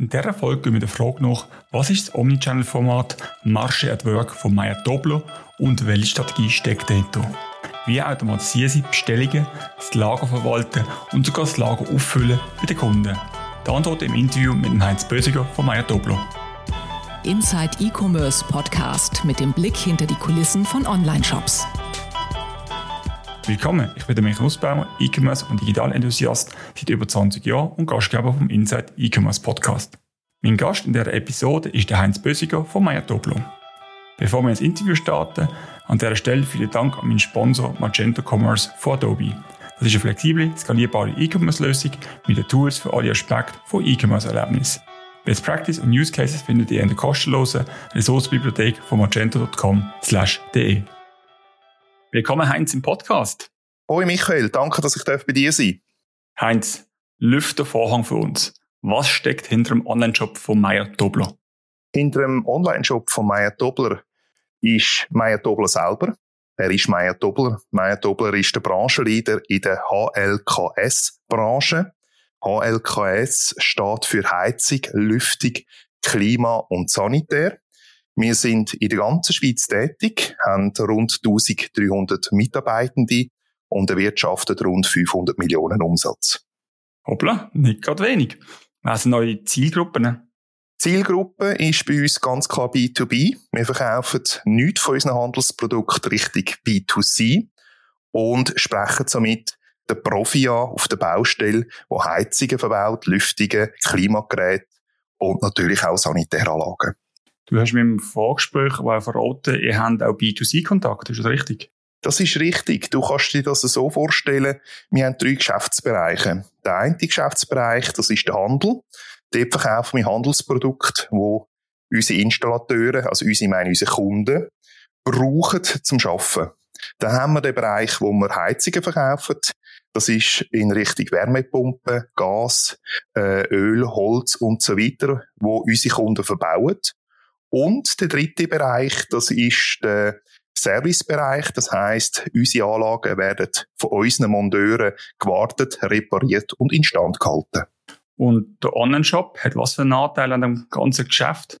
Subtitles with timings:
[0.00, 4.30] In dieser Folge gehen wir der Frage nach, was ist das Omnichannel-Format Marche at Work
[4.30, 5.22] von Maya Doblo
[5.58, 7.20] und welche Strategie steckt dahinter?
[7.84, 13.14] Wie automatisieren Sie Bestellungen, das Lager verwalten und sogar das Lager auffüllen bei den Kunden?
[13.66, 16.18] Die Antwort im Interview mit Heinz Bösiger von Maya Doblo.
[17.24, 21.66] Inside E-Commerce Podcast mit dem Blick hinter die Kulissen von Online-Shops.
[23.50, 28.48] Willkommen, ich bin Michael Nussbaumer, E-Commerce und Digital-Enthusiast seit über 20 Jahren und Gastgeber vom
[28.48, 29.98] Inside E-Commerce Podcast.
[30.40, 33.34] Mein Gast in dieser Episode ist der Heinz Bösiger von Maya Doblo.
[34.18, 35.48] Bevor wir ins Interview starten,
[35.88, 39.34] an dieser Stelle vielen Dank an meinen Sponsor Magento Commerce von Adobe.
[39.80, 41.90] Das ist eine flexible, skalierbare E-Commerce-Lösung
[42.28, 44.80] mit den Tools für alle Aspekte von E-Commerce-Erlebnis.
[45.24, 47.64] Best Practice und Use Cases findet ihr in der kostenlosen
[47.96, 50.84] Ressourcenbibliothek von magento.com/de.
[52.12, 53.52] Willkommen, Heinz, im Podcast.
[53.88, 54.48] Hoi, Michael.
[54.48, 55.80] Danke, dass ich bei dir sein
[56.40, 58.52] Heinz, lüfte Vorhang für uns.
[58.82, 61.38] Was steckt hinter dem Online-Shop von Meier Dobler?
[61.94, 64.02] Hinter dem Online-Shop von Meier Dobler
[64.60, 66.16] ist Meier Dobler selber.
[66.56, 67.60] Er ist Meier Dobler.
[67.70, 71.92] Meier Dobler ist der Branchenleader in der HLKS-Branche.
[72.44, 75.52] HLKS steht für Heizung, Lüftung,
[76.02, 77.60] Klima und Sanitär.
[78.16, 83.26] Wir sind in der ganzen Schweiz tätig, haben rund 1300 Mitarbeitende
[83.68, 86.44] und erwirtschaften rund 500 Millionen Umsatz.
[87.06, 88.38] Hoppla, nicht gerade wenig.
[88.82, 90.30] Was sind neue Zielgruppen?
[90.78, 93.36] Zielgruppe ist bei uns ganz klar B2B.
[93.52, 97.48] Wir verkaufen nichts von unseren Handelsprodukten richtig B2C
[98.12, 99.58] und sprechen somit
[99.90, 104.66] den Profi an auf der Baustelle, wo Heizungen verbaut, Lüftungen, Klimageräte
[105.18, 106.94] und natürlich auch Sanitäranlagen.
[107.50, 111.72] Du hast mir im Vorgespräch auch verraten, ihr habt auch B2C-Kontakt, ist das richtig?
[112.00, 112.92] Das ist richtig.
[112.92, 116.44] Du kannst dir das so vorstellen, wir haben drei Geschäftsbereiche.
[116.64, 118.82] Der eine Geschäftsbereich, das ist der Handel.
[119.32, 121.48] Dort verkaufen wir Handelsprodukte, wo
[121.92, 124.48] unsere Installateure, also unsere, meine unsere Kunden,
[125.04, 126.52] brauchen zum Arbeiten.
[127.00, 129.36] Dann haben wir den Bereich, wo wir Heizungen verkaufen.
[129.92, 132.78] Das ist in Richtung Wärmepumpe, Gas,
[133.16, 136.78] äh, Öl, Holz und so weiter, wo unsere Kunden verbauen.
[137.50, 140.20] Und der dritte Bereich, das ist der
[140.56, 141.50] Servicebereich.
[141.52, 147.64] Das heißt, unsere Anlagen werden von unseren Monteuren gewartet, repariert und instand gehalten.
[148.16, 151.56] Und der Online-Shop hat was für einen Anteil an dem ganzen Geschäft?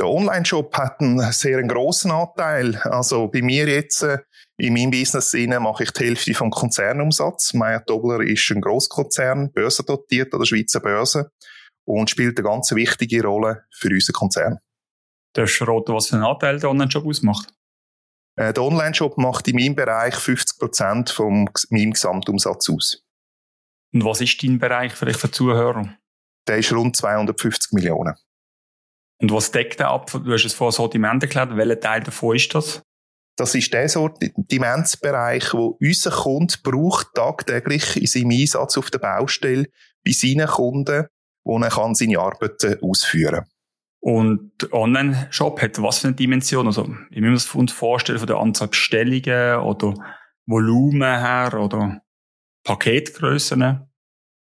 [0.00, 2.76] Der Online-Shop hat einen sehr grossen Anteil.
[2.84, 4.18] Also bei mir jetzt äh,
[4.56, 7.52] in meinem Business mache ich die Hälfte vom Konzernumsatz.
[7.52, 11.30] Meyer Dobler ist ein Grosskonzern, börsendotiert an der Schweizer Börse
[11.84, 14.58] und spielt eine ganz wichtige Rolle für unseren Konzern.
[15.34, 17.52] Darfst du verraten, was für einen Anteil der Online-Shop ausmacht?
[18.36, 23.04] Äh, der Online-Shop macht in meinem Bereich 50 Prozent von meinem Gesamtumsatz aus.
[23.92, 25.96] Und was ist dein Bereich vielleicht für Zuhörer?
[26.48, 28.14] Der ist rund 250 Millionen.
[29.20, 30.10] Und was deckt der ab?
[30.10, 31.56] Du hast es vorhin Sortiment erklärt.
[31.56, 32.82] Welcher Teil davon ist das?
[33.36, 39.68] Das ist der Sortimentsbereich, wo unser Kunde braucht tagtäglich in seinem Einsatz auf der Baustelle
[40.04, 41.06] bei seinen Kunden,
[41.44, 43.51] wo er kann seine Arbeiten ausführen kann.
[44.04, 46.66] Und der Online-Shop hat was für eine Dimension?
[46.66, 49.94] Also, ich muss mir uns vorstellen, von der Anzahl Bestellungen oder
[50.44, 52.02] Volumen her oder
[52.64, 53.88] Paketgrößen?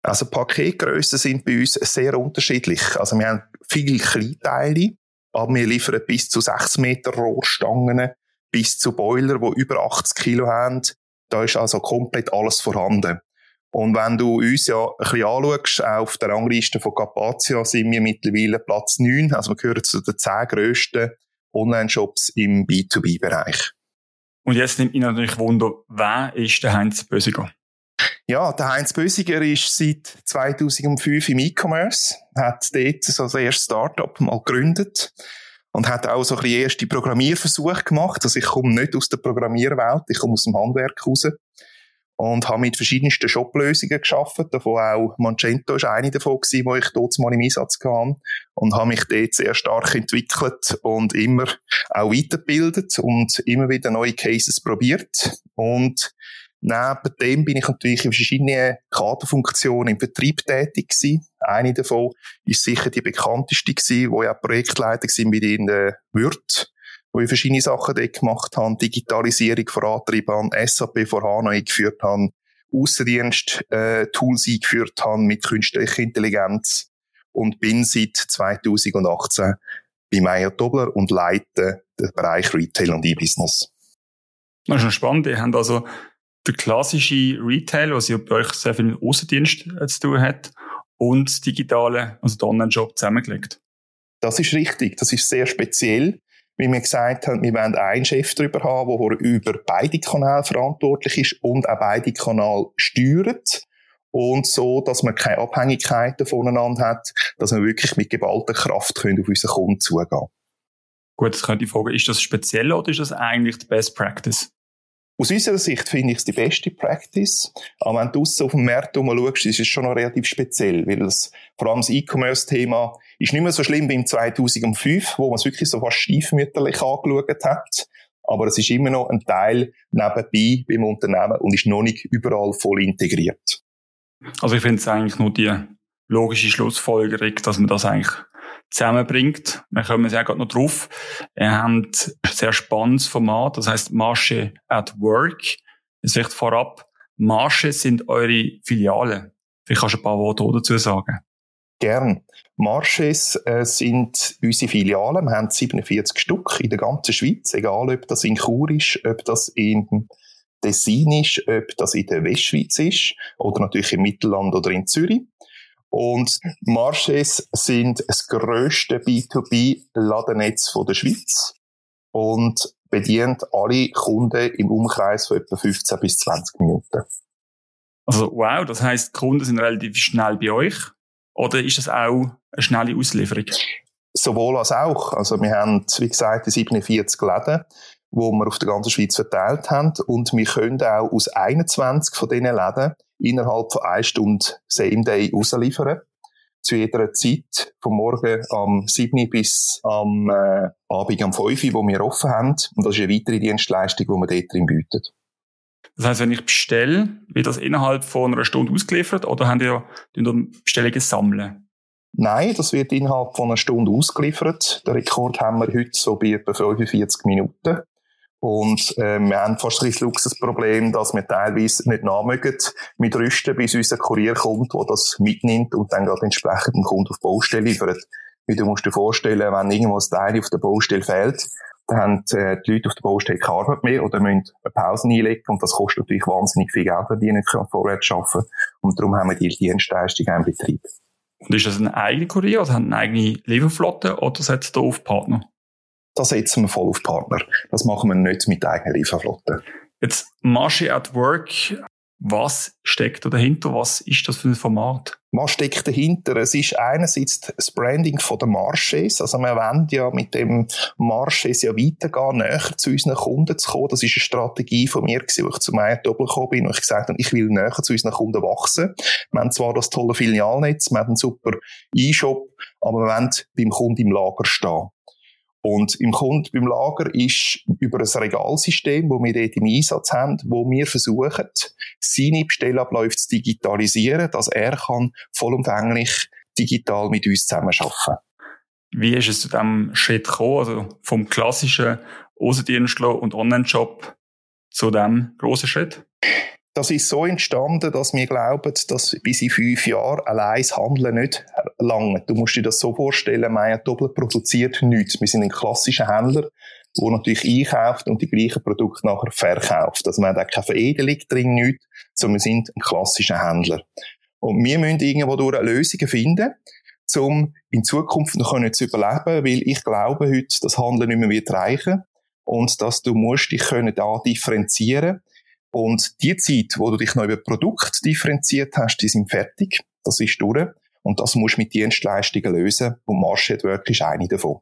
[0.03, 2.97] Also Paketgrößen sind bei uns sehr unterschiedlich.
[2.97, 4.91] Also wir haben viele Kleinteile,
[5.33, 8.11] aber wir liefern bis zu 6 Meter Rohrstangen,
[8.53, 10.83] bis zu Boiler, die über 80 Kilo haben.
[11.31, 13.21] Da ist also komplett alles vorhanden.
[13.75, 18.03] Und wenn du uns ja ein bisschen anschaust, auf der Rangliste von Capazia sind wir
[18.03, 19.33] mittlerweile Platz 9.
[19.33, 21.11] Also wir gehören zu den 10 grössten
[21.55, 23.73] Online-Shops im B2B-Bereich.
[24.45, 27.51] Und jetzt nimmt mich natürlich Wunder, wer ist der Heinz Bösiger?
[28.27, 34.21] Ja, der Heinz Bösiger ist seit 2005 im E-Commerce, hat dort so das erste Startup
[34.21, 35.13] mal gegründet
[35.73, 38.21] und hat auch so ein bisschen erste Programmierversuche gemacht.
[38.25, 41.25] Also ich komme nicht aus der Programmierwelt, ich komme aus dem Handwerk raus
[42.23, 44.47] und habe mit verschiedensten Shop-Lösungen geschaffen.
[44.53, 48.15] Davon auch Magento ist eine davon gewesen, wo ich dort mal im Einsatz hatte.
[48.55, 51.47] Und habe mich dort sehr stark entwickelt und immer
[51.91, 55.37] auch weitergebildet und immer wieder neue Cases probiert.
[55.57, 56.15] Und
[56.65, 61.27] Neben dem bin ich natürlich in verschiedenen Kaderfunktionen im Vertrieb tätig gewesen.
[61.41, 62.11] Eine davon
[62.45, 66.72] ist sicher die bekannteste gewesen, wo ja Projektleiter sind mit in der Wirt,
[67.13, 72.31] wo ich verschiedene Sachen dort gemacht habe, Digitalisierung vorantrieben habe, SAP vor HANA eingeführt habe,
[72.73, 76.91] Außendienst äh, eingeführt habe mit künstlicher Intelligenz
[77.33, 79.55] und bin seit 2018
[80.11, 83.71] bei Meyer Dobler und leite den Bereich Retail und E-Business.
[84.67, 85.27] Das ist schon spannend.
[85.27, 85.87] Ihr habt also
[86.47, 90.53] der klassische Retail, was ja bei euch sehr viel mit Außendienst äh, zu tun hat,
[91.03, 93.61] und das Digitale, also den Online-Shop zusammengelegt.
[94.21, 94.99] Das ist richtig.
[94.99, 96.21] Das ist sehr speziell.
[96.63, 101.19] Wie wir gesagt haben, wir wollen einen Chef darüber haben, der über beide Kanäle verantwortlich
[101.19, 103.65] ist und auch beide Kanäle steuert.
[104.13, 109.05] Und so, dass man keine Abhängigkeiten voneinander hat, dass wir wirklich mit geballter Kraft auf
[109.05, 110.29] unseren Kunden zugehen
[111.17, 114.53] Gut, jetzt könnte ich fragen, ist das speziell oder ist das eigentlich die Best Practice?
[115.19, 117.53] Aus unserer Sicht finde ich es die beste Practice.
[117.81, 121.31] Aber wenn du auf dem Markt schaust, ist es schon noch relativ speziell, weil das,
[121.59, 125.45] vor allem das E-Commerce-Thema ist nicht mehr so schlimm wie im 2005, wo man es
[125.45, 127.87] wirklich so fast stiefmütterlich angeschaut hat.
[128.25, 132.53] Aber es ist immer noch ein Teil nebenbei beim Unternehmen und ist noch nicht überall
[132.53, 133.63] voll integriert.
[134.41, 135.53] Also ich finde es eigentlich nur die
[136.09, 138.15] logische Schlussfolgerung, dass man das eigentlich
[138.73, 139.65] zusammenbringt.
[139.71, 140.89] Wir kommen sehr gerade noch drauf.
[141.37, 145.43] Ihr habt ein sehr spannendes Format, das heißt Marche at Work.
[146.01, 149.33] Es wird vorab, Marche sind eure Filialen.
[149.65, 151.21] Vielleicht kannst du ein paar Worte dazu sagen.
[151.81, 152.25] Gern.
[152.57, 155.25] Marches äh, sind unsere Filialen.
[155.27, 159.25] Wir haben 47 Stück in der ganzen Schweiz, egal ob das in Chur ist, ob
[159.25, 160.09] das in
[160.61, 165.23] Tessin ist, ob das in der Westschweiz ist oder natürlich im Mittelland oder in Zürich.
[165.93, 171.55] Und Marches sind das grösste B2B-Ladennetz der Schweiz
[172.13, 177.03] und bedient alle Kunden im Umkreis von etwa 15 bis 20 Minuten.
[178.07, 180.77] Also wow, das heißt, die Kunden sind relativ schnell bei euch
[181.35, 183.45] oder ist das auch eine schnelle Auslieferung?
[184.15, 185.13] Sowohl als auch.
[185.13, 187.65] Also wir haben, wie gesagt, 47 Läden,
[188.11, 192.31] wo wir auf der ganzen Schweiz verteilt haben und wir können auch aus 21 von
[192.31, 196.01] diesen Läden innerhalb von einer Stunde Same Day ausliefern.
[196.63, 202.05] Zu jeder Zeit, vom Morgen am 7 bis am äh, Abend am 5 wo wir
[202.05, 202.55] offen haben.
[202.77, 205.13] Und das ist eine weitere Dienstleistung, die man dort drin bietet.
[205.97, 209.85] Das heißt, wenn ich bestelle, wird das innerhalb von einer Stunde ausgeliefert oder haben ihr
[210.65, 211.69] Bestellungen sammeln?
[212.15, 214.87] Nein, das wird innerhalb von einer Stunde ausgeliefert.
[214.87, 217.81] Den Rekord haben wir heute so bei etwa 45 Minuten.
[218.45, 222.59] Und äh, wir haben fast das Luxusproblem, dass wir teilweise nicht nachmögen
[222.99, 227.11] mit Rüsten, bis unser Kurier kommt, der das mitnimmt und dann gerade entsprechend dem Kunden
[227.11, 228.03] auf die Baustelle liefert.
[228.49, 231.47] Wie du musst dir vorstellen, wenn irgendwo ein Teil auf der Baustelle fehlt,
[231.87, 235.07] dann haben äh, die Leute auf der Baustelle keine Arbeit mehr oder müssen eine Pause
[235.07, 238.51] einlegen und das kostet natürlich wahnsinnig viel Geld, wenn die nicht vorwärts arbeiten
[238.81, 240.81] Und darum haben wir die Dienstleistung im Betrieb.
[241.39, 245.05] Und ist das ein eigener Kurier oder haben eine eigene Lieferflotte oder setzt ihr auf
[245.05, 245.43] Partner?
[246.15, 247.39] Da setzen wir voll auf Partner.
[247.71, 249.63] Das machen wir nicht mit der eigenen Lieferflotte.
[250.01, 251.51] Jetzt Masche at Work.
[252.25, 253.75] Was steckt da dahinter?
[253.75, 255.19] Was ist das für ein Format?
[255.33, 256.37] Was steckt dahinter?
[256.37, 259.21] Es ist einerseits das Branding von der Marches.
[259.21, 260.69] Also wir wollen ja mit dem
[260.99, 263.89] Marches ja weitergehen, näher zu unseren Kunden zu kommen.
[263.89, 266.81] Das ist eine Strategie von mir, wo ich zu meinem Doppel gekommen bin und ich
[266.81, 268.95] gesagt habe, ich will näher zu unseren Kunden wachsen.
[269.33, 271.51] Wir haben zwar das tolle Filialnetz, wir haben einen super
[271.93, 272.47] E-Shop,
[272.81, 274.91] aber wir wollen beim Kunden im Lager stehen.
[275.65, 280.39] Und im Kunden beim Lager ist über ein Regalsystem, wo wir dort im Einsatz haben,
[280.45, 281.47] wo wir versuchen,
[282.01, 286.29] seine Bestellabläufe zu digitalisieren, dass er kann vollumfänglich
[286.59, 288.19] digital mit uns zusammenarbeiten
[288.91, 291.99] Wie ist es zu diesem Schritt gekommen, also vom klassischen
[292.41, 294.17] Außendienst und Online-Shop
[294.71, 296.05] zu diesem grossen Schritt?
[296.75, 301.17] Das ist so entstanden, dass wir glauben, dass bis in fünf Jahren allein das Handeln
[301.17, 301.45] nicht
[301.79, 302.23] lange.
[302.27, 305.21] Du musst dir das so vorstellen, Maya Doppel produziert nichts.
[305.21, 306.49] Wir sind ein klassischer Händler,
[306.99, 310.07] der natürlich einkauft und die gleichen Produkte nachher verkauft.
[310.07, 313.83] Also wir haben auch keine Veredelung drin, nichts, sondern wir sind ein klassischer Händler.
[314.41, 316.55] Und wir müssen irgendwo durch Lösungen finden,
[317.19, 321.51] um in Zukunft noch zu überleben, weil ich glaube heute, das Handeln nicht mehr wird
[321.51, 322.03] reichen
[322.45, 325.21] und dass du musst dich können da differenzieren
[325.73, 329.83] und die Zeit, wo du dich noch über Produkt differenziert hast, die sind fertig.
[330.05, 330.69] Das ist durch.
[331.03, 332.97] Und das musst du mit Dienstleistungen lösen.
[333.07, 334.61] Und Market Work ist eine davon.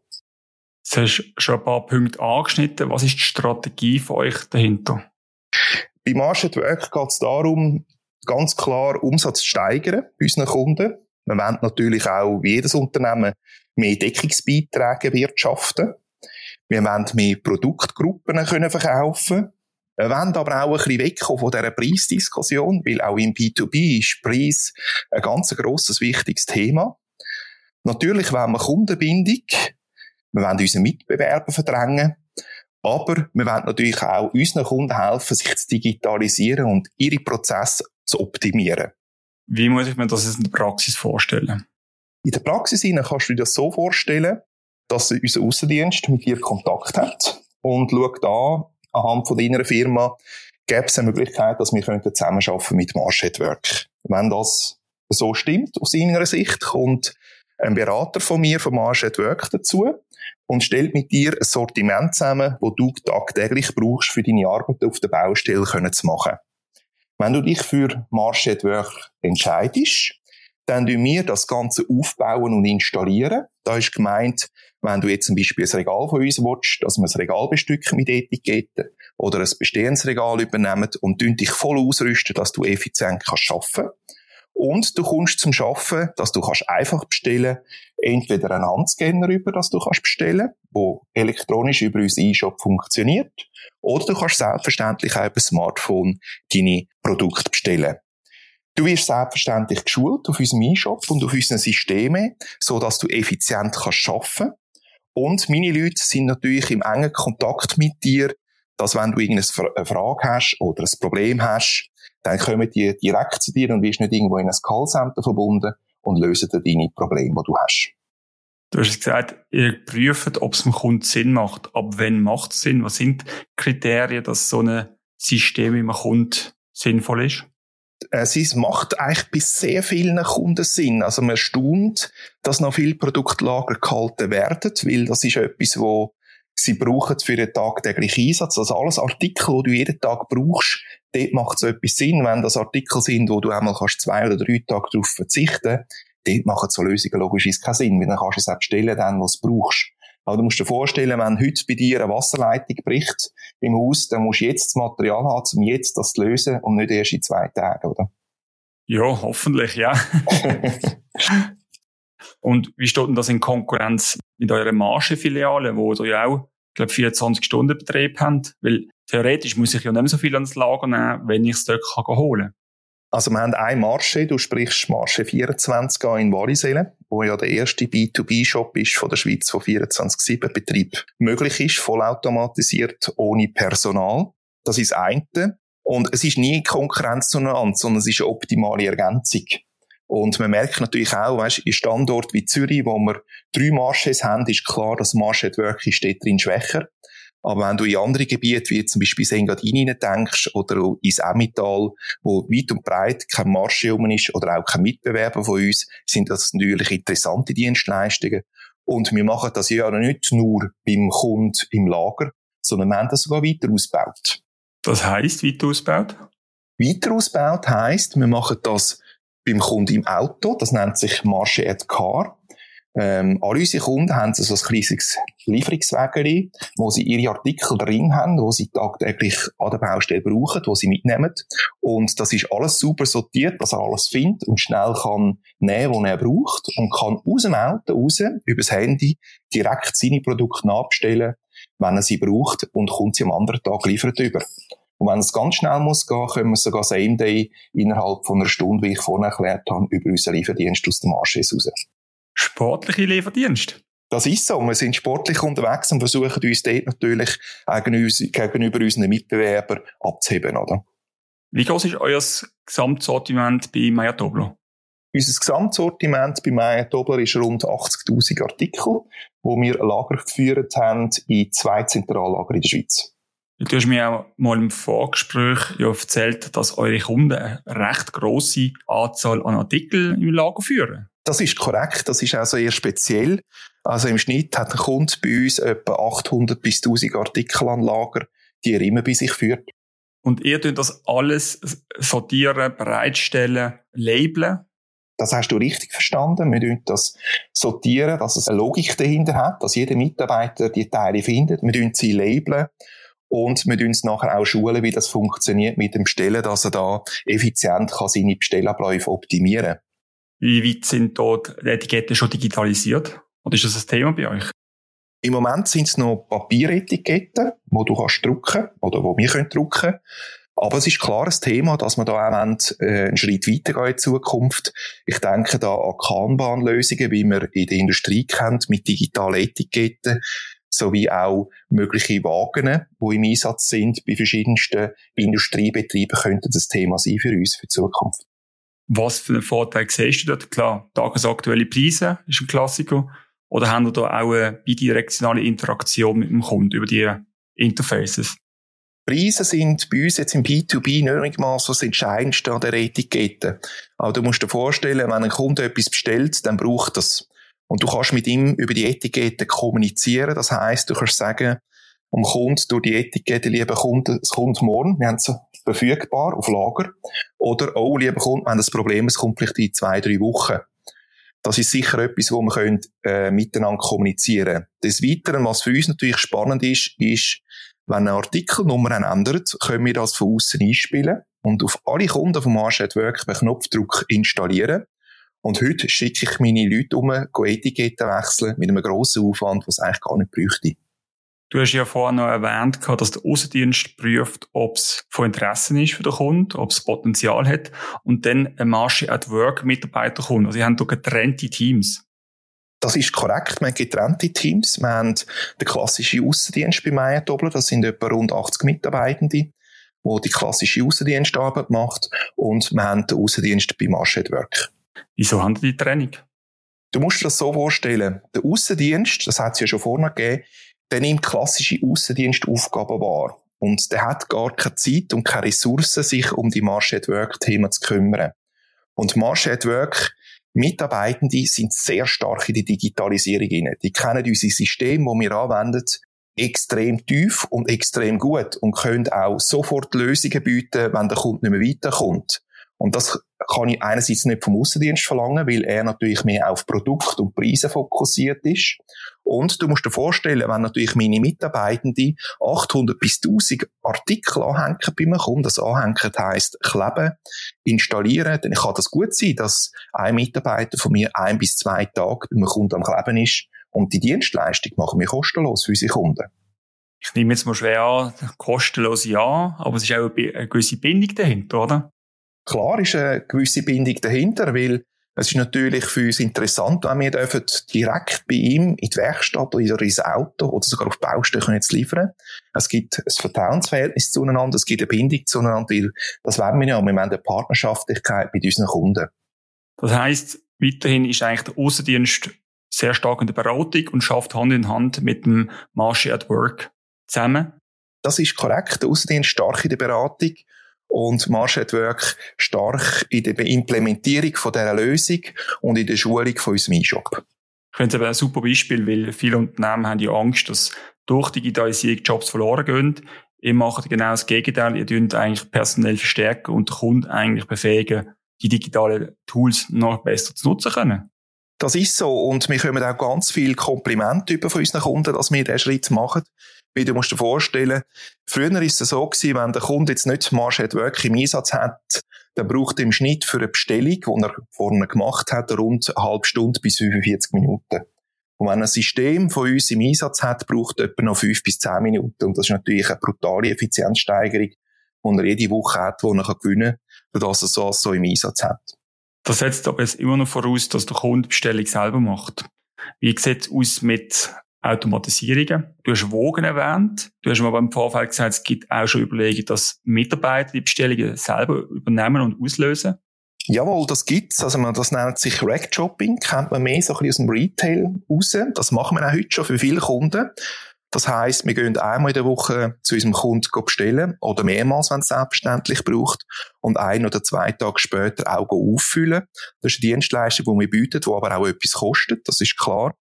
[0.92, 2.90] Du hast schon ein paar Punkte angeschnitten.
[2.90, 5.10] Was ist die Strategie von euch dahinter?
[6.04, 7.84] Bei Market Work geht es darum,
[8.24, 10.94] ganz klar Umsatz zu steigern bei unseren Kunden.
[11.26, 13.34] Wir wollen natürlich auch, wie jedes Unternehmen,
[13.76, 15.94] mehr Deckungsbeiträge wirtschaften.
[16.68, 19.52] Wir wollen mehr Produktgruppen können verkaufen
[20.08, 24.72] wollen aber auch ein bisschen wegkommen von dieser Preisdiskussion, weil auch im B2B ist Preis
[25.10, 26.96] ein ganz grosses, wichtiges Thema.
[27.84, 29.42] Natürlich wollen wir Kundenbindung,
[30.32, 32.16] wir wollen unsere Mitbewerber verdrängen,
[32.82, 38.20] aber wir wollen natürlich auch unseren Kunden helfen, sich zu digitalisieren und ihre Prozesse zu
[38.20, 38.92] optimieren.
[39.46, 41.66] Wie muss ich mir das in der Praxis vorstellen?
[42.24, 44.40] In der Praxis kannst du dir das so vorstellen,
[44.88, 50.16] dass unser Außendienst mit dir Kontakt hat und schaut an, anhand von deiner Firma,
[50.66, 53.86] gäbe es eine Möglichkeit, dass wir zusammenarbeiten mit Marsh at Work.
[54.04, 54.78] Wenn das
[55.08, 57.14] so stimmt aus seiner Sicht, kommt
[57.58, 59.94] ein Berater von mir, vom Marsh at Work, dazu
[60.46, 65.00] und stellt mit dir ein Sortiment zusammen, das du tagtäglich brauchst, für deine Arbeit auf
[65.00, 66.32] der Baustelle zu machen.
[67.18, 70.14] Wenn du dich für Marsh at Work entscheidest,
[70.66, 73.46] dann tun wir das Ganze aufbauen und installieren.
[73.64, 74.50] Da ist gemeint,
[74.82, 77.96] wenn du jetzt zum Beispiel ein Regal von uns willst, dass wir ein Regal bestücken
[77.96, 83.50] mit Etiketten oder ein bestehendes Regal übernehmen und dich voll ausrüsten, dass du effizient kannst
[83.50, 83.90] arbeiten
[84.60, 87.58] und du kommst zum Schaffen, dass du kannst einfach bestellen,
[87.96, 93.32] entweder einen Handscanner über, dass du kannst bestellen, wo elektronisch über unseren E-Shop funktioniert,
[93.80, 96.20] oder du kannst selbstverständlich auch über Smartphone
[96.52, 97.96] deine Produkte bestellen.
[98.76, 103.74] Du wirst selbstverständlich geschult auf unserem E-Shop und auf unseren Systemen, so dass du effizient
[103.74, 104.52] kannst arbeiten.
[105.22, 108.34] Und meine Leute sind natürlich im engen Kontakt mit dir,
[108.78, 111.90] dass wenn du irgendeine Frage hast oder ein Problem hast,
[112.22, 116.18] dann kommen die direkt zu dir und wirst nicht irgendwo in ein Callcenter verbunden und
[116.18, 117.92] lösen dir deine Probleme, die du hast.
[118.70, 121.74] Du hast gesagt, ihr prüft, ob es dem Kunden Sinn macht.
[121.74, 122.82] Ab wann macht es Sinn?
[122.82, 123.24] Was sind
[123.56, 127.44] Kriterien, dass so ein System im Kunden sinnvoll ist?
[128.10, 131.02] Es macht eigentlich bei sehr vielen Kunden Sinn.
[131.02, 136.14] Also man staunt, dass noch viele Produktlager gehalten werden, weil das ist etwas, wo
[136.54, 138.58] sie brauchen für den tagtäglichen Einsatz.
[138.58, 142.24] Also alles Artikel, die du jeden Tag brauchst, dort macht so etwas Sinn.
[142.24, 145.84] Wenn das Artikel sind, wo du einmal kannst zwei oder drei Tage darauf verzichten
[146.24, 149.20] dort machen so Lösungen logischerweise keinen Sinn, weil dann kannst du es auch bestellen, dann,
[149.20, 149.90] was du brauchst.
[150.24, 154.22] Aber du musst dir vorstellen, wenn heute bei dir eine Wasserleitung bricht im Haus, dann
[154.22, 157.22] musst du jetzt das Material haben, um jetzt das zu lösen und nicht erst in
[157.22, 158.10] zwei Tagen, oder?
[158.86, 159.92] Ja, hoffentlich, ja.
[162.40, 166.74] und wie steht denn das in Konkurrenz mit eurer Margenfiliale, wo ihr ja auch, ich
[166.74, 168.54] glaube, 24 Stunden Betrieb habt?
[168.60, 171.64] Weil theoretisch muss ich ja nicht mehr so viel ans Lager nehmen, wenn ich es
[171.64, 172.54] dort kann holen kann.
[173.12, 177.86] Also wir haben eine Marche, du sprichst Marche 24 in Wallisellen, wo ja der erste
[177.86, 184.26] B2B-Shop ist von der Schweiz, wo 24-7 Betrieb möglich ist, vollautomatisiert, ohne Personal.
[184.64, 185.58] Das ist das eine.
[185.82, 189.44] Und es ist nie Konkurrenz zueinander, sondern es ist eine optimale Ergänzung.
[190.06, 194.46] Und man merkt natürlich auch, weißt, in Standort wie Zürich, wo wir drei Marches haben,
[194.46, 196.88] ist klar, dass Marche wirklich steht drin schwächer.
[197.42, 201.90] Aber wenn du in andere Gebiete, wie zum Beispiel Engadin denkst oder ins Emmental,
[202.22, 206.28] wo weit und breit kein Marsch rum ist oder auch kein Mitbewerber von uns, sind
[206.28, 208.42] das natürlich interessante Dienstleistungen.
[208.84, 213.22] Und wir machen das ja nicht nur beim Kunden im Lager, sondern wir haben das
[213.22, 214.42] sogar weiter ausgebaut.
[214.82, 216.16] Das heisst, weiter ausgebaut?
[216.78, 219.00] Weiter ausgebaut heisst, wir machen das
[219.44, 222.39] beim Kunden im Auto, das nennt sich Marche at Car.
[222.98, 225.16] Ähm, alle unsere Kunden haben so ein kleines
[225.46, 230.74] Lieferungswägeli, wo sie ihre Artikel drin haben, wo sie tagtäglich an der Baustelle brauchen, wo
[230.74, 231.32] sie mitnehmen.
[231.80, 236.10] Und das ist alles super sortiert, dass er alles findet und schnell kann nehmen, was
[236.10, 239.18] er braucht und kann aus dem Auto raus, übers Handy,
[239.54, 241.34] direkt seine Produkte nachbestellen,
[241.78, 244.40] wenn er sie braucht und kommt sie am anderen Tag liefert über.
[244.98, 248.48] Und wenn es ganz schnell muss gehen, können wir sogar Same Day innerhalb von einer
[248.48, 251.70] Stunde, wie ich vorhin erklärt habe, über unseren Lieferdienst aus dem Anschluss raus
[252.40, 253.82] sportliche Lieferdienst.
[254.10, 254.60] Das ist so.
[254.60, 260.84] Wir sind sportlich unterwegs und versuchen uns dort natürlich gegenüber unseren Mitbewerbern abzuheben, oder?
[261.52, 262.20] Wie groß ist euer
[262.66, 264.56] Gesamtsortiment bei Maya Dobler?
[265.12, 269.00] Unser Gesamtsortiment bei Maya Dobler ist rund 80.000 Artikel,
[269.42, 273.16] wo wir Lager geführt haben in zwei Zentrallager in der Schweiz.
[273.58, 278.72] Du hast mir auch mal im Vorgespräch ja erzählt, dass eure Kunden eine recht grosse
[278.86, 281.10] Anzahl an Artikeln im Lager führen.
[281.30, 283.44] Das ist korrekt, das ist also eher speziell.
[283.84, 288.26] Also im Schnitt hat ein Kunde bei uns etwa 800 bis 1000 Artikel an Lager,
[288.64, 289.70] die er immer bei sich führt.
[290.24, 291.60] Und ihr tut das alles
[292.00, 294.64] sortieren, bereitstellen, labeln?
[295.18, 296.50] Das hast du richtig verstanden.
[296.50, 297.14] Wir tun das
[297.52, 301.62] sortieren, dass es eine Logik dahinter hat, dass jeder Mitarbeiter die Teile findet.
[301.62, 302.66] Wir tun sie labeln
[303.28, 307.04] und wir uns nachher auch schulen, wie das funktioniert mit dem Bestellen, dass er da
[307.24, 309.89] effizient kann seine Bestellabläufe optimieren kann.
[310.40, 313.20] Wie weit sind dort die Etiketten schon digitalisiert?
[313.44, 314.50] Oder ist das ein Thema bei euch?
[315.22, 319.96] Im Moment sind es noch Papieretiketten, wo du kannst drucken oder wo wir können drucken.
[320.56, 323.98] Aber es ist klar ein Thema, dass wir da auch äh, einen Schritt weitergehen in
[323.98, 324.72] Zukunft.
[325.06, 330.20] Ich denke da an Kanban-Lösungen, wie wir in der Industrie kennt, mit digitalen Etiketten,
[330.70, 337.18] sowie auch mögliche Wagen, die im Einsatz sind bei verschiedensten Industriebetrieben, könnte das Thema sein
[337.20, 338.29] für uns, für die Zukunft.
[338.92, 340.50] Was für einen Vorteil siehst du dort?
[340.50, 343.08] Klar, tagesaktuelle Preise ist ein Klassiker.
[343.48, 347.08] Oder haben wir da auch eine bidirektionale Interaktion mit dem Kunden über die
[347.54, 348.36] Interfaces?
[349.06, 353.60] Preise sind bei uns jetzt im B2B nicht mal so das Entscheidendste an der Etikette.
[353.96, 357.28] Aber du musst dir vorstellen, wenn ein Kunde etwas bestellt, dann braucht das.
[357.68, 360.34] Und du kannst mit ihm über die Etikette kommunizieren.
[360.34, 361.58] Das heißt, du kannst sagen,
[362.10, 365.32] um Kunden durch die Etikette, lieber Kunde, es kommt morgen, wir haben es
[365.64, 366.92] verfügbar auf Lager.
[367.38, 370.58] Oder, oh, lieber Kunde, haben das Problem, es kommt vielleicht in zwei, drei Wochen.
[371.42, 374.66] Das ist sicher etwas, wo wir können, äh, miteinander kommunizieren.
[374.82, 377.40] Des Weiteren, was für uns natürlich spannend ist, ist,
[377.86, 382.54] wenn eine Artikelnummer ändert, können wir das von außen einspielen und auf alle Kunden vom
[382.54, 384.84] Marsch Work per Knopfdruck installieren.
[385.42, 389.80] Und heute schicke ich meine Leute um, Etiketten wechseln, mit einem grossen Aufwand, was es
[389.80, 390.74] eigentlich gar nicht bräuchte.
[391.50, 395.94] Du hast ja vorhin noch erwähnt, dass der Außendienst prüft, ob es von Interesse ist
[395.94, 397.72] für den Kunden, ob es Potenzial hat
[398.04, 400.46] und dann ein Marche at Work Mitarbeiter kommt.
[400.46, 402.06] Also, sie haben hier getrennte Teams.
[402.78, 403.60] Das ist korrekt.
[403.60, 404.80] Wir haben getrennte Teams.
[404.80, 405.14] Wir haben
[405.60, 407.50] den klassischen Außendienst bei Meier Dobler.
[407.50, 409.52] Das sind etwa rund 80 Mitarbeitende,
[410.04, 412.08] wo die klassische Außendienstarbeit macht.
[412.36, 414.70] Und wir haben den Außendienst bei Marche at Work.
[415.16, 416.12] Wieso haben die Trennung?
[416.92, 418.20] Du musst dir das so vorstellen.
[418.34, 420.44] Der Außendienst, das hat es ja schon vorne gegeben,
[420.90, 423.40] der nimmt klassische Außendienstaufgaben wahr.
[423.58, 427.40] Und der hat gar keine Zeit und keine Ressourcen, sich um die Marsh at Work
[427.40, 428.32] Themen zu kümmern.
[428.94, 430.14] Und Marsh at Work
[430.52, 433.76] Mitarbeitende sind sehr stark in die Digitalisierung hinein.
[433.82, 435.84] Die kennen unser System, das wir anwenden,
[436.36, 441.58] extrem tief und extrem gut und können auch sofort Lösungen bieten, wenn der Kunde nicht
[441.58, 442.42] mehr weiterkommt.
[442.82, 447.20] Und das kann ich einerseits nicht vom Außendienst verlangen, weil er natürlich mehr auf Produkt
[447.20, 448.78] und Preise fokussiert ist.
[449.22, 455.04] Und du musst dir vorstellen, wenn natürlich meine Mitarbeitenden 800 bis 1000 Artikel anhängen bei
[455.04, 457.12] mir Kunden, das anhängen heisst kleben,
[457.64, 462.28] installieren, dann kann das gut sein, dass ein Mitarbeiter von mir ein bis zwei Tage
[462.30, 466.28] bei einem Kunden am Kleben ist und die Dienstleistung machen wir kostenlos für unsere Kunden.
[466.98, 471.14] Ich nehme jetzt mal schwer an, kostenlos ja, aber es ist auch eine gewisse Bindung
[471.14, 471.92] dahinter, oder?
[472.44, 474.84] Klar ist eine gewisse Bindung dahinter, weil
[475.16, 477.44] es ist natürlich für uns interessant, wenn wir dürfen
[477.74, 481.56] direkt bei ihm in die Werkstatt oder ins Auto oder sogar auf die Baustelle können
[481.56, 482.10] jetzt liefern.
[482.54, 485.90] Es gibt ein Vertrauensverhältnis zueinander, es gibt eine Bindung zueinander, weil
[486.22, 486.80] das wollen wir ja.
[486.80, 489.08] Wir haben eine Partnerschaftlichkeit mit unseren Kunden.
[489.78, 492.30] Das heisst, weiterhin ist eigentlich der Außendienst
[492.72, 496.70] sehr stark in der Beratung und schafft Hand in Hand mit dem Marche at Work
[497.08, 497.52] zusammen.
[498.02, 498.82] Das ist korrekt.
[498.82, 500.34] Der Außendienst stark in der Beratung
[500.90, 505.20] und Marsh at Work stark in der Implementierung von dieser Lösung
[505.60, 507.24] und in der Schulung von unserem E-Shop.
[507.72, 510.72] Ich finde es ein super Beispiel, weil viele Unternehmen haben ja Angst, dass
[511.06, 513.08] durch Digitalisierung Jobs verloren gehen.
[513.40, 514.76] Ihr macht genau das Gegenteil.
[514.76, 518.10] Ihr tut eigentlich personell verstärken und den Kunden eigentlich befähigen,
[518.42, 521.10] die digitalen Tools noch besser zu nutzen können.
[521.58, 522.24] Das ist so.
[522.24, 525.90] Und wir kommen auch ganz viel Komplimente über von unseren Kunden, dass wir diesen Schritt
[525.90, 526.22] machen.
[526.74, 527.82] Weil du musst dir vorstellen,
[528.26, 531.52] früher ist es so gewesen, wenn der Kunde jetzt nicht Marsch at Work im Einsatz
[531.52, 532.02] hat,
[532.34, 536.04] dann braucht er im Schnitt für eine Bestellung, die er vorne gemacht hat, rund eine
[536.04, 537.80] halbe Stunde bis 45 Minuten.
[538.38, 541.58] Und wenn ein System von uns im Einsatz hat, braucht er etwa noch fünf bis
[541.58, 542.24] zehn Minuten.
[542.24, 546.78] Und das ist natürlich eine brutale Effizienzsteigerung, die er jede Woche hat, die er gewinnen
[547.12, 548.62] kann, dass er so, so im Einsatz hat.
[549.24, 552.46] Das setzt aber jetzt immer noch voraus, dass der Kunde die Bestellung selber macht.
[553.00, 555.74] Wie sieht es aus mit Automatisierungen.
[555.84, 557.10] Du hast Wogen erwähnt.
[557.22, 560.60] Du hast mir aber im Vorfeld gesagt, es gibt auch schon Überlegungen, dass Mitarbeiter die
[560.60, 562.96] Bestellungen selber übernehmen und auslösen.
[563.46, 564.44] Jawohl, das gibt's.
[564.44, 567.94] Also man, das nennt sich Rack-Shopping, kennt man mehr so ein bisschen aus dem Retail
[568.08, 568.36] raus.
[568.54, 570.30] Das machen wir auch heute schon für viele Kunden.
[570.92, 575.00] Das heisst, wir gehen einmal in der Woche zu unserem Kunden bestellen oder mehrmals, wenn
[575.00, 576.24] es selbstverständlich braucht
[576.60, 579.22] und ein oder zwei Tage später auch auffüllen.
[579.62, 582.94] Das ist eine Dienstleistung, die wir bieten, die aber auch etwas kostet, das ist klar.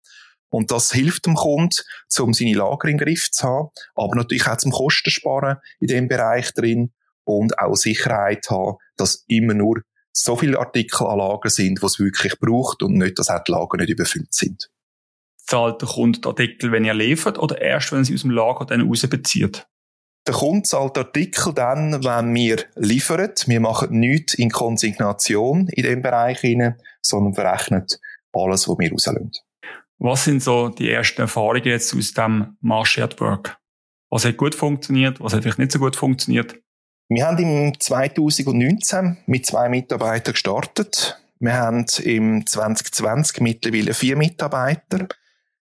[0.50, 1.76] Und das hilft dem Kunden,
[2.20, 6.08] um seine Lager in den Griff zu haben, aber natürlich auch zum Kostensparen in dem
[6.08, 6.92] Bereich drin
[7.24, 9.82] und auch Sicherheit haben, dass immer nur
[10.12, 13.52] so viele Artikel an Lager sind, was es wirklich braucht und nicht, dass auch die
[13.52, 14.70] Lager nicht überfüllt sind.
[15.38, 18.32] Zahlt der Kunde den Artikel, wenn er liefert oder erst, wenn er sie aus dem
[18.32, 19.68] Lager dann rausbezieht?
[20.28, 23.32] Der Kunde zahlt Artikel dann, wenn wir liefern.
[23.46, 27.88] Wir machen nichts in Konsignation in dem Bereich hinein, sondern verrechnen
[28.34, 29.32] alles, was wir rauslösen.
[30.02, 33.58] Was sind so die ersten Erfahrungen jetzt aus dem Marche at Work?
[34.10, 35.20] Was hat gut funktioniert?
[35.20, 36.56] Was hat vielleicht nicht so gut funktioniert?
[37.10, 41.22] Wir haben im 2019 mit zwei Mitarbeitern gestartet.
[41.40, 45.10] Wir haben im 2020 mittlerweile vier Mitarbeiter.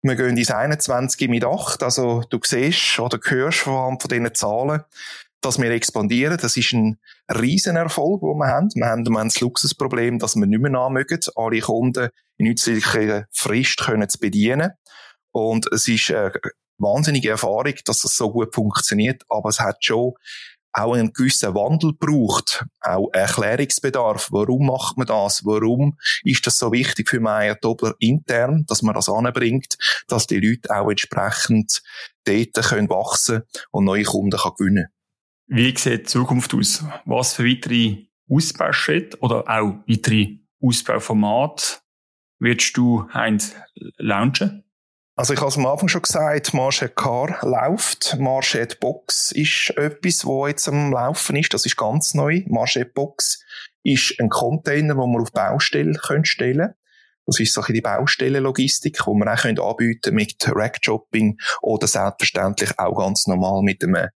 [0.02, 1.82] Wir gehen ins 21 mit acht.
[1.82, 4.84] Also du siehst oder hörst von, von diesen Zahlen,
[5.40, 6.38] dass wir expandieren.
[6.40, 6.98] Das ist ein
[7.30, 8.68] Riesenerfolg, den wir haben.
[8.74, 13.26] Wir haben, wir haben das Luxusproblem, dass wir nicht mehr nachmögen, alle Kunden in nützlicher
[13.30, 14.72] Frist können zu bedienen.
[15.32, 16.32] Und es ist eine
[16.78, 20.14] wahnsinnige Erfahrung, dass das so gut funktioniert, aber es hat schon
[20.72, 24.28] auch einen gewissen Wandel braucht, auch Erklärungsbedarf.
[24.30, 25.44] Warum macht man das?
[25.44, 30.38] Warum ist das so wichtig für Meier Dobler intern, dass man das anbringt, dass die
[30.38, 31.82] Leute auch entsprechend
[32.24, 34.88] dort können wachsen und neue Kunden gewinnen
[35.52, 36.84] Wie sieht die Zukunft aus?
[37.06, 41.80] Was für weitere Ausbauschritte oder auch weitere Ausbauformate
[42.38, 43.56] willst du, Heinz,
[43.98, 44.62] launchen?
[45.16, 48.16] Also ich habe es am Anfang schon gesagt, Marchet Car läuft.
[48.20, 51.52] Marchet Box ist etwas, wo jetzt am Laufen ist.
[51.52, 52.44] Das ist ganz neu.
[52.46, 53.44] Marchet Box
[53.82, 56.74] ist ein Container, wo man auf Baustellen stellen können.
[57.26, 63.26] Das ist so die Baustellenlogistik, wo man auch anbieten mit Rack-Shopping oder selbstverständlich auch ganz
[63.26, 64.10] normal mit einem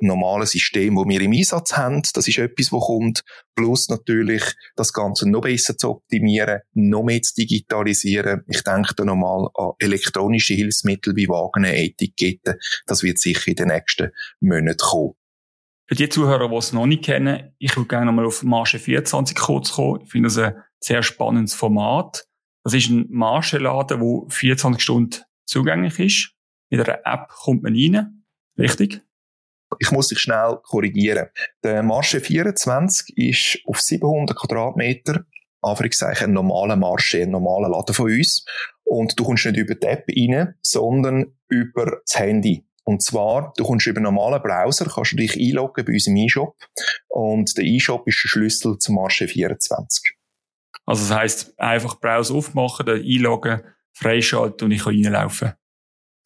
[0.00, 2.02] normale System, wo wir im Einsatz haben.
[2.14, 3.22] Das ist etwas, was kommt.
[3.54, 4.42] Plus natürlich
[4.76, 8.42] das Ganze noch besser zu optimieren, noch mehr zu digitalisieren.
[8.48, 12.54] Ich denke da nochmal an elektronische Hilfsmittel wie Wagen, Etiketten.
[12.86, 14.10] Das wird sicher in den nächsten
[14.40, 15.14] Monaten kommen.
[15.86, 19.36] Für die Zuhörer, die es noch nicht kennen, ich würde gerne nochmal auf Marge 24
[19.36, 20.02] kurz kommen.
[20.02, 22.26] Ich finde das ein sehr spannendes Format.
[22.62, 26.34] Das ist ein Margenladen, der 24 Stunden zugänglich ist.
[26.70, 28.24] Mit einer App kommt man rein.
[28.58, 29.00] Richtig?
[29.78, 31.28] Ich muss dich schnell korrigieren.
[31.62, 35.24] Der Marche 24 ist auf 700 Quadratmeter,
[35.60, 38.44] Anführungszeichen, ein normaler Marche, ein normaler Laden von uns.
[38.84, 42.64] Und du kommst nicht über die App rein, sondern über das Handy.
[42.84, 46.16] Und zwar, du kommst über einen normalen Browser, kannst du dich einloggen bei uns im
[46.16, 46.56] E-Shop.
[47.08, 50.14] Und der E-Shop ist der Schlüssel zum Marche 24.
[50.86, 53.60] Also das heisst, einfach Browser aufmachen, einloggen,
[53.92, 55.52] freischalten und ich kann reinlaufen.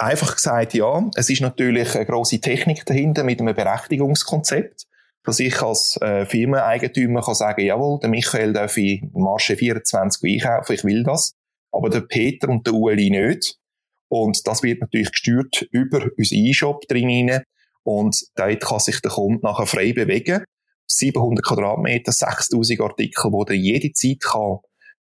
[0.03, 1.09] Einfach gesagt, ja.
[1.15, 4.89] Es ist natürlich eine grosse Technik dahinter mit einem Berechtigungskonzept,
[5.23, 10.73] dass ich als äh, Firmeneigentümer kann sagen, jawohl, der Michael darf in Marche 24 einkaufen,
[10.73, 11.35] ich will das.
[11.71, 13.59] Aber der Peter und der Ueli nicht.
[14.09, 17.41] Und das wird natürlich gesteuert über unseren E-Shop drin
[17.85, 20.43] Und dort kann sich der Kunde nachher frei bewegen.
[20.89, 24.59] 700 Quadratmeter, 6000 Artikel, wo er jede Zeit kann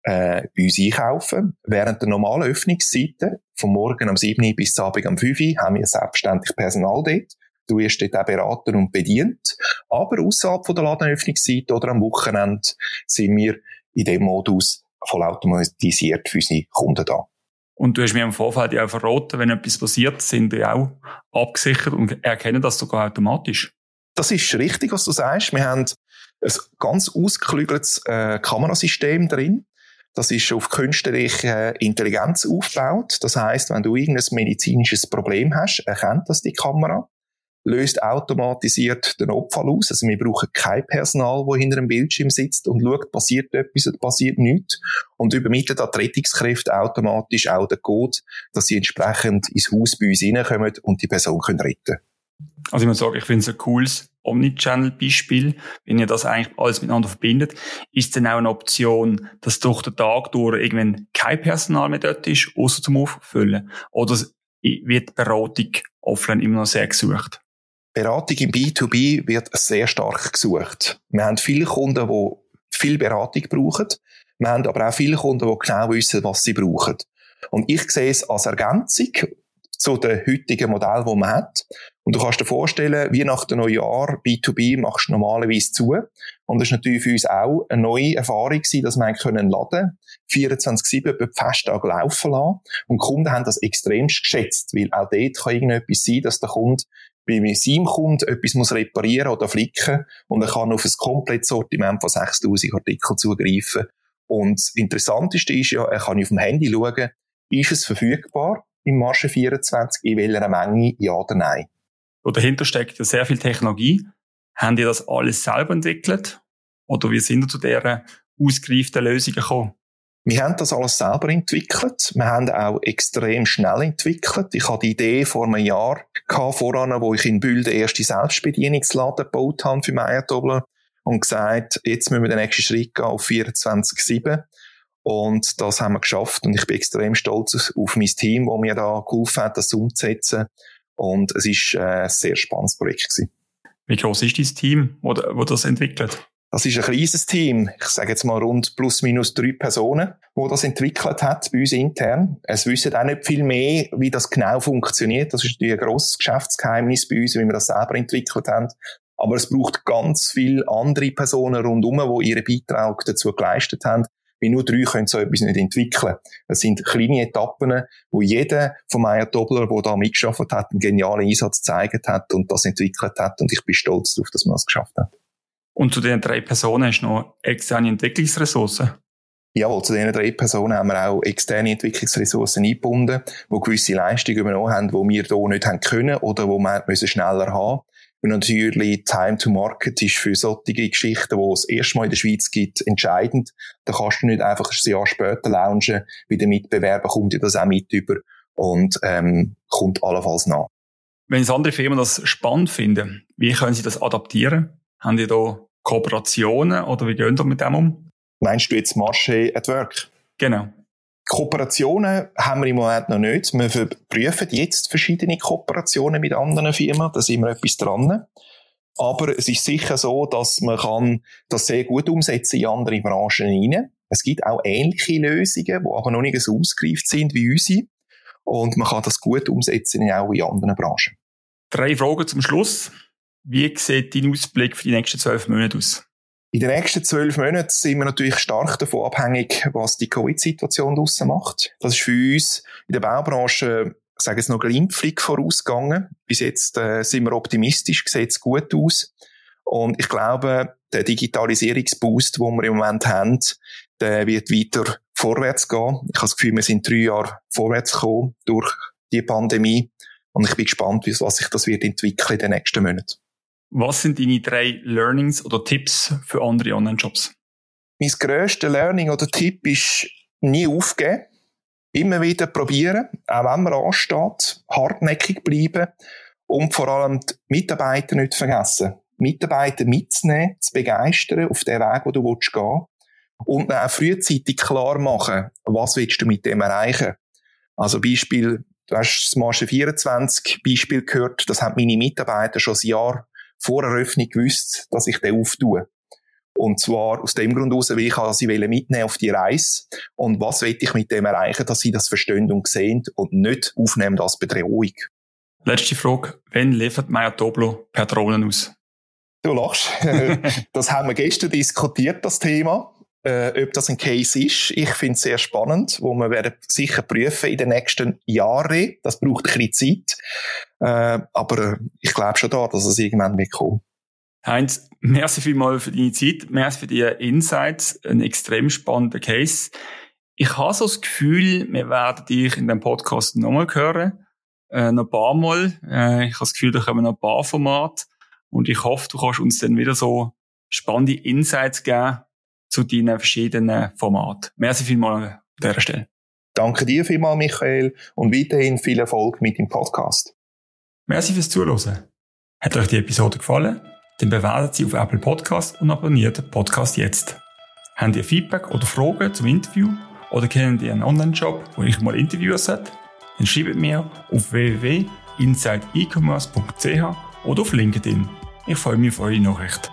[0.07, 1.57] äh, bei uns einkaufen.
[1.65, 5.75] Während der normalen Öffnungszeiten, vom Morgen am 7 Uhr bis Abend am 5 Uhr, haben
[5.75, 7.33] wir selbstständig Personal dort.
[7.67, 9.57] Du wirst dort auch beraten und bedient.
[9.89, 12.69] Aber außerhalb von der Ladenöffnungszeit oder am Wochenende
[13.07, 13.57] sind wir
[13.95, 17.25] in dem Modus vollautomatisiert für unsere Kunden da.
[17.75, 20.93] Und du hast mir im Vorfeld ja auch verraten, wenn etwas passiert, sind wir auch
[21.33, 23.75] abgesichert und erkennen das sogar automatisch.
[24.15, 25.53] Das ist richtig, was du sagst.
[25.53, 25.85] Wir haben
[26.41, 29.67] ein ganz ausgeklügeltes äh, Kamerasystem drin.
[30.17, 33.19] Das ist auf künstliche Intelligenz aufgebaut.
[33.21, 37.07] Das heißt, wenn du irgendein medizinisches Problem hast, erkennt das die Kamera,
[37.65, 39.91] löst automatisiert den Opfer aus.
[39.91, 43.99] Also wir brauchen kein Personal, wo hinter dem Bildschirm sitzt und schaut, passiert etwas oder
[43.99, 44.81] passiert nichts.
[45.19, 48.17] Und übermittelt an die Rettungskräfte automatisch auch den Code,
[48.55, 51.99] dass sie entsprechend ins Haus bei uns reinkommen und die Person können retten
[52.71, 56.83] Also ich muss sagen, ich finde es ein cooles Omnichannel-Beispiel, wenn ihr das eigentlich alles
[56.83, 57.55] miteinander verbindet,
[57.93, 62.27] ist dann auch eine Option, dass durch den Tag durch irgendwann kein Personal mehr dort
[62.27, 63.71] ist, außer zum Auffüllen?
[63.91, 64.19] Oder
[64.63, 67.41] wird Beratung offline immer noch sehr gesucht?
[67.93, 71.01] Beratung im B2B wird sehr stark gesucht.
[71.09, 72.31] Wir haben viele Kunden, die
[72.71, 73.89] viel Beratung brauchen.
[74.39, 76.97] Wir haben aber auch viele Kunden, die genau wissen, was sie brauchen.
[77.51, 79.13] Und ich sehe es als Ergänzung
[79.71, 81.67] zu dem heutigen Modell, das man hat.
[82.07, 85.97] Und du kannst dir vorstellen, wie nach dem Neujahr B2B machst du normalerweise zu.
[86.45, 89.99] Und das ist natürlich für uns auch eine neue Erfahrung gewesen, dass wir können laden
[90.31, 92.61] 24-7 über die Festtage laufen lassen.
[92.87, 96.49] Und die Kunden haben das extremst geschätzt, weil auch dort kann irgendetwas sein, dass der
[96.49, 96.85] Kunde
[97.27, 102.01] bei seinem Kunden etwas muss reparieren oder flicken und er kann auf ein komplettes Sortiment
[102.01, 103.87] von 6000 Artikeln zugreifen.
[104.29, 107.11] Und das Interessanteste ist ja, er kann auf dem Handy schauen,
[107.51, 111.67] ist es verfügbar im Marge 24, in welcher Menge, ja oder nein.
[112.27, 114.05] Und dahinter steckt ja sehr viel Technologie.
[114.57, 116.41] Haben die das alles selber entwickelt?
[116.89, 118.05] Oder wie sind ihr zu dieser
[118.37, 119.75] ausgereiften Lösung gekommen?
[120.25, 122.11] Wir haben das alles selber entwickelt.
[122.17, 124.49] Wir haben auch extrem schnell entwickelt.
[124.55, 128.03] Ich hatte die Idee vor einem Jahr gehabt, voran, wo ich in Bühl den ersten
[128.03, 130.65] Selbstbedienungsladen gebaut habe für Meiertobler
[131.05, 134.43] und gesagt, jetzt müssen wir den nächsten Schritt gehen auf 24-7.
[135.05, 138.75] Und das haben wir geschafft und ich bin extrem stolz auf mein Team, das mir
[138.75, 140.47] da geholfen hat, das umzusetzen.
[140.97, 143.31] Und es ist äh, ein sehr spannendes Projekt gewesen.
[143.87, 146.27] Wie groß ist dein Team, das das entwickelt?
[146.51, 147.71] Das ist ein kleines Team.
[147.77, 151.73] Ich sage jetzt mal rund plus minus drei Personen, wo das entwickelt hat bei uns
[151.73, 152.39] intern.
[152.45, 155.35] Es wissen auch nicht viel mehr, wie das genau funktioniert.
[155.35, 158.69] Das ist natürlich ein grosses Geschäftsgeheimnis bei uns, wie wir das selber entwickelt haben.
[159.17, 164.05] Aber es braucht ganz viele andere Personen rundherum, die ihren Beitrag dazu geleistet haben,
[164.41, 166.17] weil nur drei können so etwas nicht entwickeln.
[166.49, 171.27] Das sind kleine Etappen, wo jeder von Meyer Dobler, der da mitgeschafft hat, einen genialen
[171.27, 174.67] Einsatz gezeigt hat und das entwickelt hat und ich bin stolz darauf, dass man das
[174.67, 175.13] geschafft hat.
[175.75, 178.93] Und zu den drei Personen hast du noch externe Entwicklungsressourcen?
[179.55, 184.73] Jawohl, zu diesen drei Personen haben wir auch externe Entwicklungsressourcen eingebunden, die gewisse Leistungen übernommen
[184.73, 187.81] haben, die wir hier nicht haben können oder wo wir müssen schneller haben
[188.27, 192.51] und natürlich Time to Market ist für solche Geschichten, die es erstmal in der Schweiz
[192.51, 193.53] gibt, entscheidend.
[193.85, 197.57] Da kannst du nicht einfach ein Jahr später launchen, wie der Mitbewerber kommt dir das
[197.57, 198.17] auch mit über
[198.55, 200.67] und ähm, kommt allenfalls nach.
[201.29, 204.71] Wenn jetzt andere Firmen das spannend finden, wie können sie das adaptieren?
[205.01, 208.11] Haben die da Kooperationen oder wie gehen Sie mit dem um?
[208.41, 210.09] Meinst du jetzt Marché at Work?
[210.39, 210.69] Genau.
[211.27, 213.53] Kooperationen haben wir im Moment noch nicht.
[213.53, 217.11] Wir prüfen jetzt verschiedene Kooperationen mit anderen Firmen.
[217.13, 218.25] Da sind wir etwas dran.
[218.97, 223.49] Aber es ist sicher so, dass man kann das sehr gut umsetzen in andere Branchen
[223.49, 223.91] hinein.
[224.09, 227.83] Es gibt auch ähnliche Lösungen, die aber noch nicht so ausgereift sind wie unsere.
[228.45, 231.17] Und man kann das gut umsetzen auch in anderen Branchen.
[231.71, 232.93] Drei Fragen zum Schluss.
[233.43, 236.06] Wie sieht dein Ausblick für die nächsten zwölf Monate aus?
[236.57, 241.29] In den nächsten zwölf Monaten sind wir natürlich stark davon abhängig, was die Covid-Situation draussen
[241.29, 241.77] macht.
[241.81, 246.09] Das ist für uns in der Baubranche, ich sage jetzt noch glimpflich vorausgegangen.
[246.27, 249.15] Bis jetzt äh, sind wir optimistisch, sieht es gut aus.
[249.65, 253.39] Und ich glaube, der Digitalisierungsboost, den wir im Moment haben,
[254.01, 256.01] der wird weiter vorwärts gehen.
[256.05, 258.75] Ich habe das Gefühl, wir sind drei Jahre vorwärts gekommen durch
[259.13, 259.91] die Pandemie.
[260.33, 263.17] Und ich bin gespannt, was sich das wird entwickeln in den nächsten Monaten.
[263.79, 267.35] Was sind deine drei Learnings oder Tipps für andere Online-Jobs?
[268.01, 270.09] Mein grösstes Learning oder Tipp ist,
[270.41, 271.27] nie aufgeben.
[271.93, 275.93] Immer wieder probieren, auch wenn man ansteht, hartnäckig bleiben
[276.47, 278.95] und vor allem die Mitarbeiter nicht vergessen.
[279.19, 282.57] Mitarbeiter mitzunehmen, zu begeistern auf den Weg, wo du gehen willst
[283.45, 287.17] und dann auch frühzeitig klar machen, was willst du mit dem erreichen.
[287.77, 292.89] Also Beispiel, du hast das Marche 24 Beispiel gehört, das haben meine Mitarbeiter schon ein
[292.89, 295.89] Jahr vor Eröffnung gewusst, dass ich den auftue.
[296.57, 299.83] Und zwar aus dem Grund heraus, weil ich sie mitnehmen auf die Reise.
[300.15, 303.73] Und was will ich mit dem erreichen, dass sie das verstehen und sehen und nicht
[303.77, 304.93] aufnehmen als Bedrohung.
[305.65, 306.41] Letzte Frage.
[306.53, 308.73] Wann liefert Maya Doblo per Drohnen aus?
[309.43, 309.91] Du lachst.
[310.73, 312.96] das haben wir gestern diskutiert, das Thema
[313.27, 314.71] äh, ob das ein Case ist.
[314.71, 318.95] Ich finde es sehr spannend, wo wir werden sicher prüfen in den nächsten Jahren.
[319.03, 320.19] Das braucht ein bisschen Zeit.
[320.79, 323.81] Äh, aber äh, ich glaube schon da, dass es irgendwann wird kommen.
[324.47, 329.71] Heinz, merci vielmals für deine Zeit, merci für die Insights, ein extrem spannender Case.
[330.37, 334.25] Ich habe so das Gefühl, wir werden dich in dem Podcast nochmal hören,
[334.69, 335.81] äh, noch ein paar Mal.
[335.83, 338.05] Äh, ich habe das Gefühl, da kommen noch ein paar Formate
[338.51, 340.33] und ich hoffe, du kannst uns dann wieder so
[340.69, 342.19] spannende Insights geben,
[342.69, 344.51] zu deinen verschiedenen Formaten.
[344.57, 346.09] Merci vielmals an dieser Stelle.
[346.55, 350.35] Danke dir vielmals, Michael, und weiterhin viel Erfolg mit dem Podcast.
[351.07, 352.09] Merci fürs Zuhören.
[352.61, 353.81] Hat euch die Episode gefallen?
[354.19, 357.39] Dann bewertet sie auf Apple Podcast und abonniert den Podcast jetzt.
[357.97, 359.91] Habt ihr Feedback oder Fragen zum Interview
[360.31, 362.91] oder kennt ihr einen Online-Job, wo ich mal interviewen sollte?
[363.39, 368.29] Dann schreibt mir auf www.insideecommerce.ch oder auf LinkedIn.
[368.67, 369.89] Ich freue mich auf eure Nachricht.